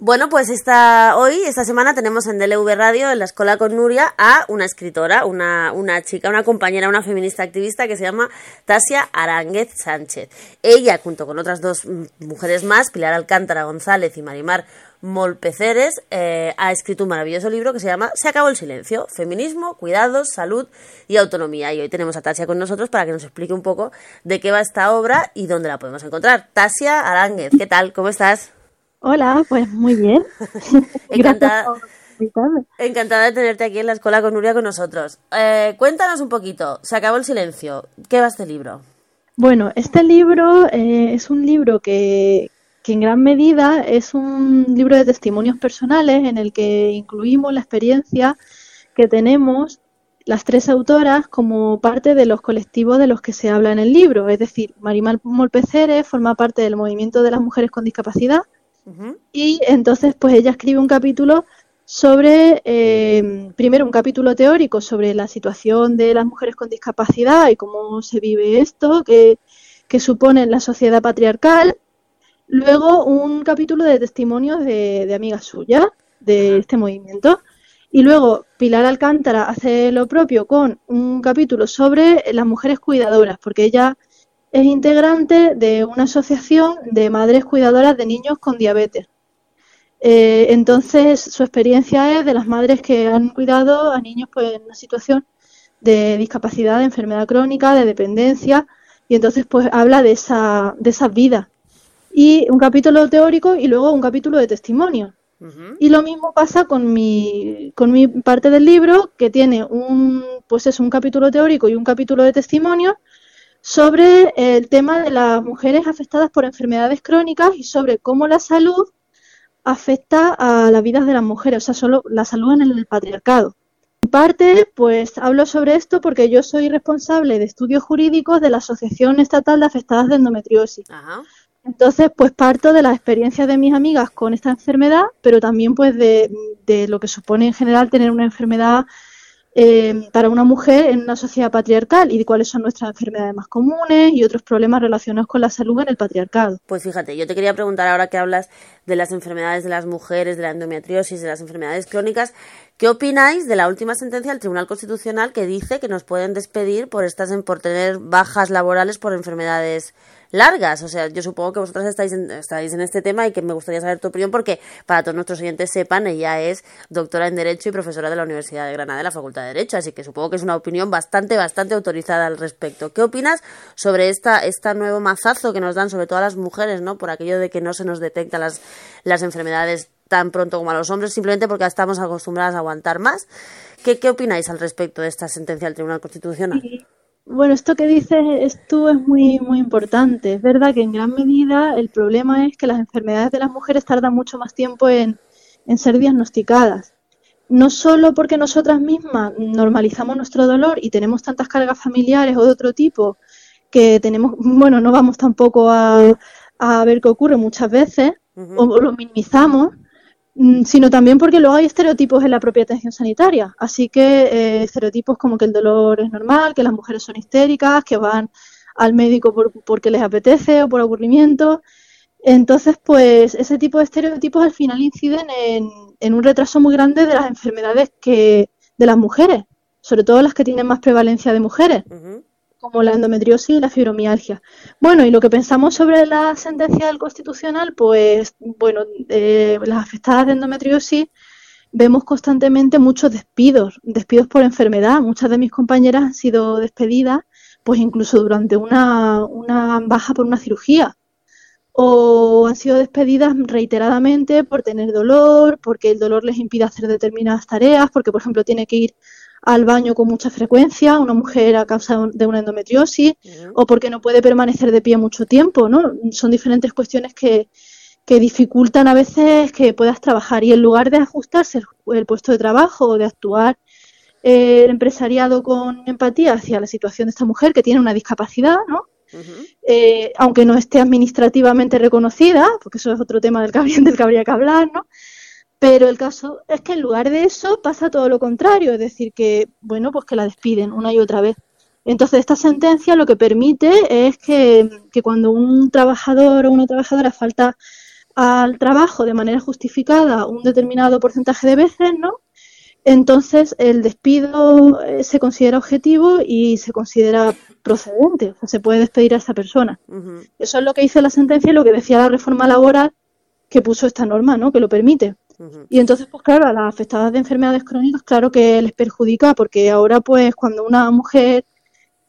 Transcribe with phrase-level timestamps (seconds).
[0.00, 4.14] Bueno, pues esta, hoy, esta semana, tenemos en DLV Radio, en la Escuela con Nuria,
[4.16, 8.30] a una escritora, una, una chica, una compañera, una feminista activista que se llama
[8.64, 10.28] Tasia Aránguez Sánchez.
[10.62, 11.84] Ella, junto con otras dos
[12.20, 14.66] mujeres más, Pilar Alcántara González y Marimar
[15.00, 19.74] Molpeceres, eh, ha escrito un maravilloso libro que se llama Se acabó el silencio, feminismo,
[19.78, 20.68] cuidados, salud
[21.08, 21.74] y autonomía.
[21.74, 23.90] Y hoy tenemos a Tasia con nosotros para que nos explique un poco
[24.22, 26.50] de qué va esta obra y dónde la podemos encontrar.
[26.52, 27.92] Tasia Aránguez, ¿qué tal?
[27.92, 28.52] ¿Cómo estás?
[29.00, 30.24] Hola, pues muy bien.
[31.10, 31.66] encantada,
[32.78, 35.18] encantada de tenerte aquí en la escuela con Nuria con nosotros.
[35.36, 37.86] Eh, cuéntanos un poquito, se acabó el silencio.
[38.08, 38.80] ¿Qué va este libro?
[39.36, 42.50] Bueno, este libro eh, es un libro que,
[42.82, 47.60] que en gran medida es un libro de testimonios personales en el que incluimos la
[47.60, 48.36] experiencia
[48.96, 49.78] que tenemos
[50.24, 53.92] las tres autoras como parte de los colectivos de los que se habla en el
[53.92, 54.28] libro.
[54.28, 58.42] Es decir, Marimal Molpeceres forma parte del movimiento de las mujeres con discapacidad,
[59.32, 61.44] y entonces, pues ella escribe un capítulo
[61.84, 67.56] sobre, eh, primero un capítulo teórico sobre la situación de las mujeres con discapacidad y
[67.56, 69.38] cómo se vive esto, que,
[69.98, 71.78] supone en la sociedad patriarcal.
[72.46, 75.86] Luego un capítulo de testimonios de, amigas suyas
[76.20, 77.40] de este movimiento.
[77.90, 83.64] Y luego Pilar Alcántara hace lo propio con un capítulo sobre las mujeres cuidadoras, porque
[83.64, 83.96] ella
[84.52, 89.06] es integrante de una asociación de madres cuidadoras de niños con diabetes.
[90.00, 94.62] Eh, entonces, su experiencia es de las madres que han cuidado a niños pues, en
[94.62, 95.26] una situación
[95.80, 98.66] de discapacidad, de enfermedad crónica, de dependencia,
[99.08, 101.48] y entonces pues habla de esa, de esas vidas.
[102.12, 105.14] Y un capítulo teórico y luego un capítulo de testimonio.
[105.78, 110.66] Y lo mismo pasa con mi, con mi parte del libro, que tiene un, pues
[110.66, 112.98] es un capítulo teórico y un capítulo de testimonio,
[113.60, 118.86] sobre el tema de las mujeres afectadas por enfermedades crónicas y sobre cómo la salud
[119.64, 123.56] afecta a las vidas de las mujeres, o sea, solo la salud en el patriarcado.
[124.02, 128.58] En parte, pues hablo sobre esto porque yo soy responsable de estudios jurídicos de la
[128.58, 130.86] Asociación Estatal de Afectadas de Endometriosis.
[131.64, 135.94] Entonces, pues parto de las experiencias de mis amigas con esta enfermedad, pero también pues
[135.96, 136.30] de,
[136.64, 138.86] de lo que supone en general tener una enfermedad
[139.60, 143.48] eh, para una mujer en una sociedad patriarcal y de cuáles son nuestras enfermedades más
[143.48, 146.60] comunes y otros problemas relacionados con la salud en el patriarcado.
[146.66, 148.50] Pues fíjate, yo te quería preguntar ahora que hablas
[148.86, 152.34] de las enfermedades de las mujeres, de la endometriosis, de las enfermedades crónicas,
[152.78, 156.88] ¿qué opináis de la última sentencia del Tribunal Constitucional que dice que nos pueden despedir
[156.88, 159.92] por estas por tener bajas laborales por enfermedades
[160.30, 160.82] largas.
[160.82, 163.52] O sea, yo supongo que vosotras estáis en, estáis en este tema y que me
[163.52, 167.68] gustaría saber tu opinión porque para todos nuestros oyentes sepan, ella es doctora en Derecho
[167.68, 170.30] y profesora de la Universidad de Granada de la Facultad de Derecho, así que supongo
[170.30, 172.92] que es una opinión bastante, bastante autorizada al respecto.
[172.92, 173.42] ¿Qué opinas
[173.74, 176.98] sobre esta, esta nuevo mazazo que nos dan sobre todo a las mujeres, ¿no?
[176.98, 178.60] Por aquello de que no se nos detectan las,
[179.04, 183.28] las enfermedades tan pronto como a los hombres, simplemente porque estamos acostumbradas a aguantar más.
[183.84, 186.62] ¿Qué, qué opináis al respecto de esta sentencia del Tribunal Constitucional?
[187.30, 190.32] Bueno, esto que dices tú es muy, muy importante.
[190.32, 193.84] Es verdad que en gran medida el problema es que las enfermedades de las mujeres
[193.84, 195.18] tardan mucho más tiempo en,
[195.76, 196.94] ser diagnosticadas.
[197.50, 202.50] No solo porque nosotras mismas normalizamos nuestro dolor y tenemos tantas cargas familiares o de
[202.50, 203.18] otro tipo
[203.70, 206.18] que tenemos, bueno, no vamos tampoco a,
[206.58, 208.12] a ver qué ocurre muchas veces
[208.56, 209.74] o lo minimizamos,
[210.64, 213.54] sino también porque luego hay estereotipos en la propia atención sanitaria.
[213.58, 217.82] Así que eh, estereotipos como que el dolor es normal, que las mujeres son histéricas,
[217.84, 218.30] que van
[218.76, 219.34] al médico
[219.64, 221.62] porque les apetece o por aburrimiento.
[222.20, 225.26] Entonces, pues ese tipo de estereotipos al final inciden
[226.00, 229.44] en, un retraso muy grande de las enfermedades que de las mujeres,
[229.80, 231.84] sobre todo las que tienen más prevalencia de mujeres
[232.60, 234.42] como la endometriosis y la fibromialgia.
[234.80, 240.26] Bueno, y lo que pensamos sobre la sentencia del Constitucional, pues, bueno, eh, las afectadas
[240.26, 241.06] de endometriosis
[241.70, 245.00] vemos constantemente muchos despidos, despidos por enfermedad.
[245.00, 247.20] Muchas de mis compañeras han sido despedidas,
[247.62, 250.96] pues incluso durante una, una baja por una cirugía.
[251.72, 257.46] O han sido despedidas reiteradamente por tener dolor, porque el dolor les impide hacer determinadas
[257.46, 258.94] tareas, porque, por ejemplo, tiene que ir
[259.42, 263.14] al baño con mucha frecuencia, una mujer a causa de una endometriosis,
[263.54, 265.92] o porque no puede permanecer de pie mucho tiempo, ¿no?
[266.10, 267.48] Son diferentes cuestiones que,
[268.08, 271.60] que dificultan a veces que puedas trabajar y en lugar de ajustarse
[271.92, 273.58] el, puesto de trabajo o de actuar
[274.22, 278.56] eh, el empresariado con empatía hacia la situación de esta mujer que tiene una discapacidad,
[278.66, 278.84] ¿no?
[279.66, 284.02] Eh, aunque no esté administrativamente reconocida, porque eso es otro tema del que, del que
[284.02, 284.86] habría que hablar, ¿no?
[285.58, 289.12] Pero el caso es que en lugar de eso pasa todo lo contrario, es decir,
[289.12, 291.36] que, bueno, pues que la despiden una y otra vez.
[291.84, 294.68] Entonces, esta sentencia lo que permite es que,
[295.02, 297.56] cuando un trabajador o una trabajadora falta
[298.14, 302.20] al trabajo de manera justificada un determinado porcentaje de veces, ¿no?
[302.84, 308.80] Entonces el despido eh, se considera objetivo y se considera procedente, o sea, se puede
[308.80, 309.78] despedir a esa persona.
[310.38, 312.92] Eso es lo que dice la sentencia y lo que decía la reforma laboral
[313.48, 314.52] que puso esta norma, ¿no?
[314.52, 315.16] Que lo permite.
[315.68, 319.70] Y entonces, pues claro, a las afectadas de enfermedades crónicas, claro que les perjudica, porque
[319.70, 321.44] ahora, pues, cuando una mujer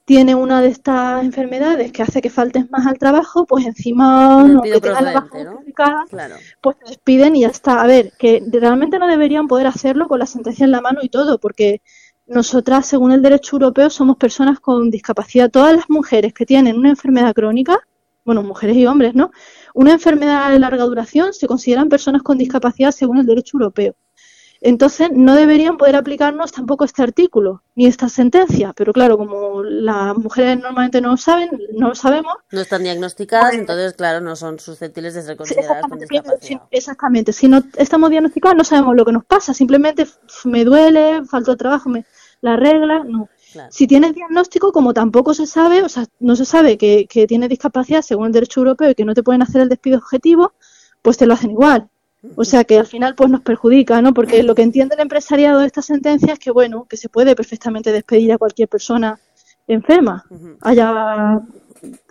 [0.10, 4.64] tiene una de estas enfermedades que hace que faltes más al trabajo, pues encima no,
[4.64, 5.60] que tenga la baja ¿no?
[6.62, 7.80] pues te despiden y ya está.
[7.80, 11.10] A ver, que realmente no deberían poder hacerlo con la sentencia en la mano y
[11.10, 11.84] todo, porque
[12.26, 15.52] nosotras, según el derecho europeo, somos personas con discapacidad.
[15.52, 17.78] Todas las mujeres que tienen una enfermedad crónica,
[18.26, 19.30] bueno, mujeres y hombres, ¿no?
[19.74, 23.96] Una enfermedad de larga duración se consideran personas con discapacidad según el derecho europeo.
[24.62, 30.18] Entonces, no deberían poder aplicarnos tampoco este artículo ni esta sentencia, pero claro, como las
[30.18, 32.34] mujeres normalmente no lo saben, no lo sabemos.
[32.52, 36.62] No están diagnosticadas, pues, entonces, claro, no son susceptibles de ser consideradas con discapacidad.
[36.72, 40.06] exactamente, si no estamos diagnosticadas, no sabemos lo que nos pasa, simplemente
[40.44, 42.06] me duele, falta de trabajo, me,
[42.42, 43.30] la regla, no.
[43.70, 47.50] Si tienes diagnóstico, como tampoco se sabe, o sea, no se sabe que, que tienes
[47.50, 50.54] discapacidad según el derecho europeo y que no te pueden hacer el despido objetivo,
[51.02, 51.90] pues te lo hacen igual.
[52.36, 54.14] O sea que al final pues nos perjudica, ¿no?
[54.14, 57.36] Porque lo que entiende el empresariado de esta sentencia es que, bueno, que se puede
[57.36, 59.20] perfectamente despedir a cualquier persona
[59.68, 60.26] enferma.
[60.62, 61.42] Haya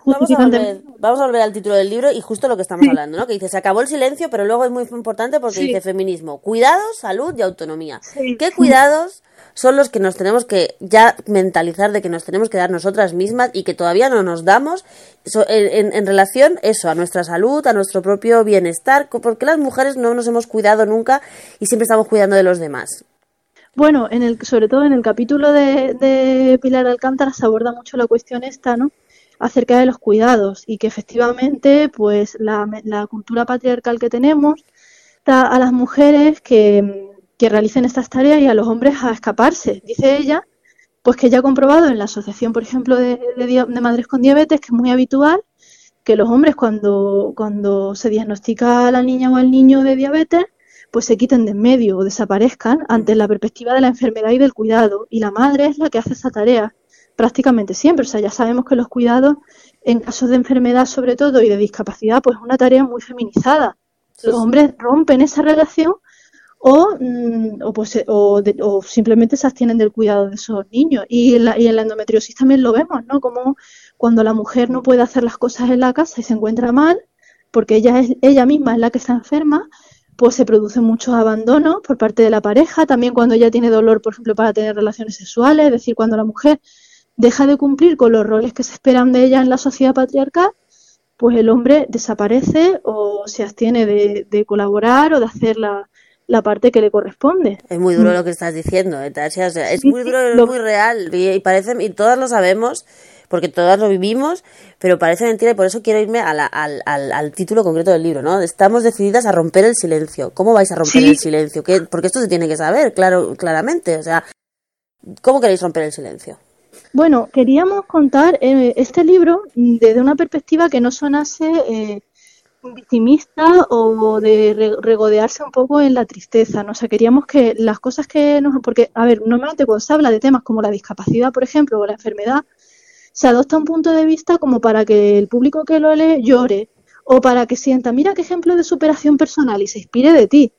[0.05, 2.87] Vamos a, volver, vamos a, volver, al título del libro y justo lo que estamos
[2.87, 3.27] hablando, ¿no?
[3.27, 6.97] Que dice, se acabó el silencio, pero luego es muy importante porque dice feminismo, cuidados,
[6.97, 8.01] salud y autonomía.
[8.13, 9.23] ¿Qué cuidados
[9.53, 13.13] son los que nos tenemos que ya mentalizar de que nos tenemos que dar nosotras
[13.13, 14.85] mismas y que todavía no nos damos
[15.47, 20.13] en, en, relación eso, a nuestra salud, a nuestro propio bienestar, porque las mujeres no
[20.13, 21.21] nos hemos cuidado nunca
[21.59, 23.03] y siempre estamos cuidando de los demás.
[23.75, 27.97] Bueno, en el, sobre todo en el capítulo de, de Pilar Alcántara se aborda mucho
[27.97, 28.91] la cuestión esta, ¿no?
[29.39, 34.63] Acerca de los cuidados y que efectivamente pues la, la cultura patriarcal que tenemos
[35.25, 39.81] da a las mujeres que, que realicen estas tareas y a los hombres a escaparse.
[39.85, 40.45] Dice ella,
[41.01, 44.59] pues que ya ha comprobado en la asociación, por ejemplo, de, de, madres con diabetes,
[44.59, 45.41] que es muy habitual
[46.03, 50.45] que los hombres cuando, cuando se diagnostica a la niña o al niño de diabetes,
[50.91, 54.39] pues se quiten de en medio o desaparezcan ante la perspectiva de la enfermedad y
[54.39, 55.07] del cuidado.
[55.09, 56.73] Y la madre es la que hace esa tarea
[57.19, 58.05] prácticamente siempre.
[58.05, 59.35] O sea, ya sabemos que los cuidados
[59.81, 63.77] en casos de enfermedad sobre todo y de discapacidad, pues es una tarea muy feminizada.
[64.23, 65.95] Los hombres rompen esa relación
[66.59, 71.03] o, mm, o, pues, o, o, simplemente se abstienen del cuidado de esos niños.
[71.09, 73.19] Y en, la, y en la endometriosis también lo vemos, ¿no?
[73.19, 73.57] Como
[73.97, 77.01] cuando la mujer no puede hacer las cosas en la casa y se encuentra mal,
[77.51, 79.67] porque ella, es, ella misma es la que está enferma,
[80.15, 84.01] pues se producen muchos abandonos por parte de la pareja, también cuando ella tiene dolor,
[84.01, 86.61] por ejemplo, para tener relaciones sexuales, es decir, cuando la mujer
[87.19, 90.51] deja de cumplir con los roles que se esperan de ella en la sociedad patriarcal,
[91.17, 95.89] pues el hombre desaparece o se abstiene de, de colaborar o de hacer la,
[96.27, 97.57] la parte que le corresponde.
[97.67, 98.13] Es muy duro mm.
[98.13, 102.17] lo que estás diciendo, ¿eh, es muy duro, es muy real y, parece y todas
[102.17, 102.85] lo sabemos
[103.27, 104.45] porque todas lo vivimos,
[104.79, 108.21] pero parece mentira y por eso quiero irme al, al, al, título concreto del libro,
[108.21, 108.41] ¿no?
[108.41, 110.31] Estamos decididas a romper el silencio.
[110.33, 111.63] ¿Cómo vais a romper el silencio?
[111.63, 111.81] ¿Qué?
[111.81, 113.97] Porque esto se tiene que saber, claro, claramente.
[113.97, 114.23] O sea,
[115.21, 116.39] ¿cómo queréis romper el silencio?
[116.93, 122.01] Bueno, queríamos contar eh, este libro desde una perspectiva que no sonase eh,
[122.63, 126.71] victimista o de regodearse un poco en la tristeza, ¿no?
[126.71, 128.55] O sea, queríamos que las cosas que nos...
[128.61, 131.85] Porque, a ver, normalmente cuando se habla de temas como la discapacidad, por ejemplo, o
[131.85, 132.43] la enfermedad,
[133.13, 136.69] se adopta un punto de vista como para que el público que lo lee llore
[137.03, 140.53] o para que sienta, mira qué ejemplo de superación personal y se inspire de ti.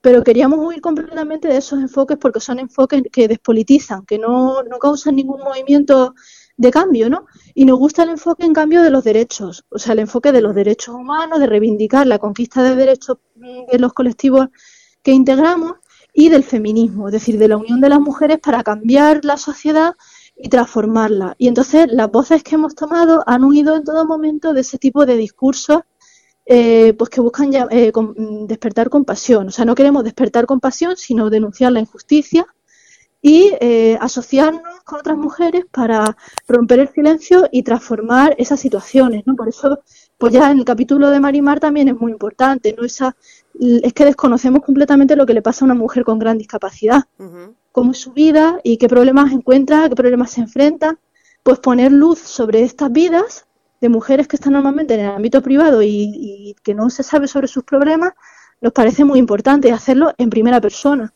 [0.00, 4.78] Pero queríamos huir completamente de esos enfoques porque son enfoques que despolitizan, que no, no
[4.78, 6.14] causan ningún movimiento
[6.56, 7.26] de cambio, ¿no?
[7.54, 10.42] Y nos gusta el enfoque, en cambio, de los derechos, o sea, el enfoque de
[10.42, 14.48] los derechos humanos, de reivindicar la conquista de derechos de los colectivos
[15.02, 15.72] que integramos
[16.12, 19.94] y del feminismo, es decir, de la unión de las mujeres para cambiar la sociedad
[20.36, 21.34] y transformarla.
[21.38, 25.06] Y entonces las voces que hemos tomado han huido en todo momento de ese tipo
[25.06, 25.80] de discursos
[26.52, 27.92] eh, pues que buscan ya, eh,
[28.48, 29.46] despertar compasión.
[29.46, 32.44] O sea, no queremos despertar compasión, sino denunciar la injusticia
[33.22, 36.16] y eh, asociarnos con otras mujeres para
[36.48, 39.36] romper el silencio y transformar esas situaciones, ¿no?
[39.36, 39.78] Por eso,
[40.18, 42.84] pues ya en el capítulo de Marimar también es muy importante, ¿no?
[42.84, 43.14] Esa,
[43.60, 47.04] es que desconocemos completamente lo que le pasa a una mujer con gran discapacidad,
[47.70, 50.98] cómo es su vida y qué problemas encuentra, qué problemas se enfrenta,
[51.44, 53.46] pues poner luz sobre estas vidas
[53.80, 57.28] de mujeres que están normalmente en el ámbito privado y, y que no se sabe
[57.28, 58.12] sobre sus problemas,
[58.60, 61.12] nos parece muy importante hacerlo en primera persona.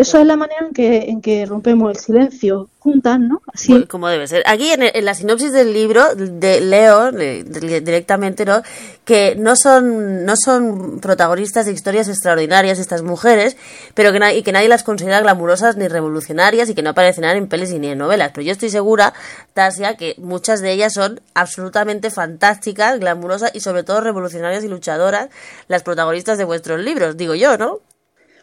[0.00, 3.42] Eso es la manera en que, en que rompemos el silencio juntas, ¿no?
[3.52, 3.84] Así.
[3.84, 4.42] como debe ser.
[4.46, 8.62] Aquí en, la sinopsis del libro de leo directamente, ¿no?
[9.04, 13.58] Que no son, no son protagonistas de historias extraordinarias estas mujeres,
[13.92, 17.46] pero que, y que nadie las considera glamurosas ni revolucionarias y que no aparecen en
[17.46, 18.30] pelis ni en novelas.
[18.32, 19.12] Pero yo estoy segura,
[19.52, 25.28] Tasia, que muchas de ellas son absolutamente fantásticas, glamurosas y sobre todo revolucionarias y luchadoras,
[25.68, 27.80] las protagonistas de vuestros libros, digo yo, ¿no?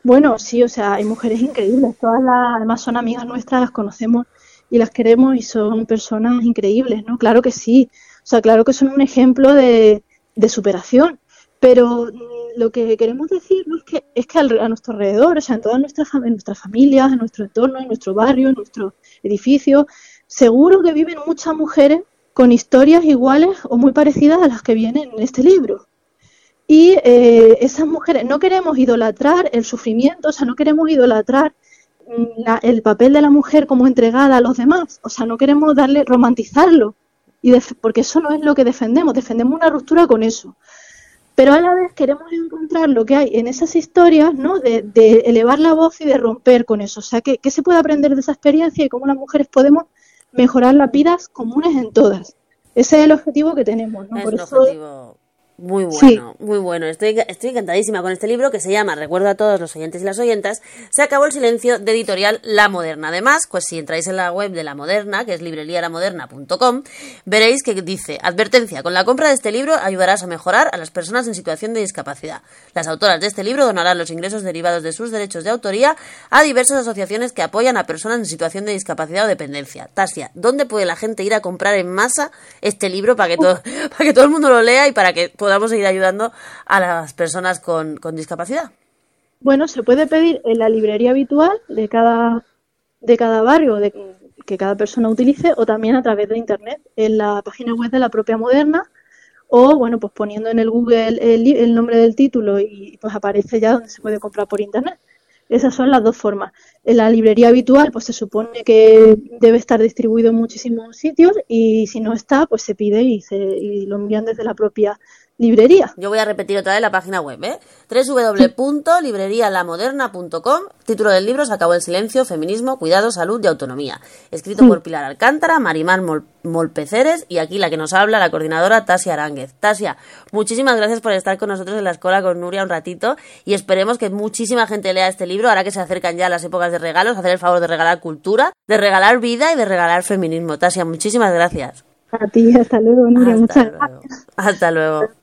[0.08, 4.26] Bueno, sí, o sea, hay mujeres increíbles, todas las, además son amigas nuestras, las conocemos
[4.70, 7.18] y las queremos y son personas increíbles, ¿no?
[7.18, 10.02] Claro que sí, o sea, claro que son un ejemplo de,
[10.48, 11.20] superación,
[11.60, 15.58] pero mm, lo que queremos decir es que, es que a nuestro alrededor, o sea,
[15.58, 19.88] en todas nuestras, en nuestras familias, en nuestro entorno, en nuestro barrio, en nuestro edificio,
[20.26, 25.12] seguro que viven muchas mujeres con historias iguales o muy parecidas a las que vienen
[25.12, 25.86] en este libro.
[27.10, 31.56] Eh, esas mujeres, no queremos idolatrar el sufrimiento, o sea, no queremos idolatrar
[32.06, 35.74] mm, el papel de la mujer como entregada a los demás, o sea, no queremos
[35.74, 36.96] darle, romantizarlo,
[37.42, 40.58] y porque eso no es lo que defendemos, defendemos una ruptura con eso.
[41.34, 44.60] Pero a la vez queremos encontrar lo que hay en esas historias, ¿no?
[44.60, 47.00] De, elevar la voz y de romper con eso.
[47.00, 49.86] O sea, ¿qué, se puede aprender de esa experiencia y cómo las mujeres podemos
[50.34, 52.36] mejorar las vidas comunes en todas?
[52.76, 54.22] Ese es el objetivo que tenemos, ¿no?
[54.22, 55.17] Por eso,
[55.58, 56.86] muy bueno, muy bueno.
[56.86, 60.06] Estoy, estoy encantadísima con este libro que se llama, recuerdo a todos los oyentes y
[60.06, 60.62] las oyentas,
[60.92, 63.08] Se acabó el silencio de editorial La Moderna.
[63.08, 66.84] Además, pues si entráis en la web de La Moderna, que es librerialamoderna.com,
[67.26, 70.92] veréis que dice, advertencia, con la compra de este libro ayudarás a mejorar a las
[70.92, 72.44] personas en situación de discapacidad.
[72.76, 75.98] Las autoras de este libro donarán los ingresos derivados de sus derechos de autoría
[76.30, 79.90] a diversas asociaciones que apoyan a personas en situación de discapacidad o dependencia.
[79.96, 83.62] Tasia, ¿dónde puede la gente ir a comprar en masa este libro para que todo,
[83.90, 86.34] para que todo el mundo lo lea y para que podamos seguir ayudando
[86.66, 88.72] a las personas con, discapacidad.
[89.39, 92.44] Bueno, se puede pedir en la librería habitual de cada,
[93.00, 93.94] de cada barrio de,
[94.46, 98.00] que cada persona utilice o también a través de Internet en la página web de
[98.00, 98.84] la propia Moderna
[99.48, 103.62] o, bueno, pues poniendo en el Google el, el nombre del título y pues aparece
[103.62, 105.00] ya donde se puede comprar por Internet.
[105.50, 106.51] Esas son las dos formas.
[106.84, 111.88] En la librería habitual, pues se supone que debe estar distribuido en muchísimos sitios y
[111.88, 115.00] si no está, pues se pide y, se, y lo envían desde la propia
[115.38, 115.94] librería.
[115.98, 117.60] Yo voy a repetir otra vez la página web, ¿eh?
[117.89, 120.62] www.librerialamoderna.com.
[120.86, 124.00] Título del libro Se acabó el silencio, feminismo, cuidado, salud y autonomía.
[124.32, 126.06] Escrito por Pilar Alcántara, Marimán
[126.44, 129.53] Molpeceres y aquí la que nos habla, la coordinadora Tasia Aránguez.
[129.60, 129.98] Tasia,
[130.32, 133.98] muchísimas gracias por estar con nosotros en la escuela con Nuria un ratito y esperemos
[133.98, 137.17] que muchísima gente lea este libro ahora que se acercan ya las épocas de regalos,
[137.17, 140.58] hacer el favor de regalar cultura, de regalar vida y de regalar feminismo.
[140.58, 141.86] Tasia, muchísimas gracias.
[142.12, 143.36] A ti, hasta luego, Nuria.
[143.36, 144.27] Muchas gracias.
[144.38, 145.17] Hasta luego.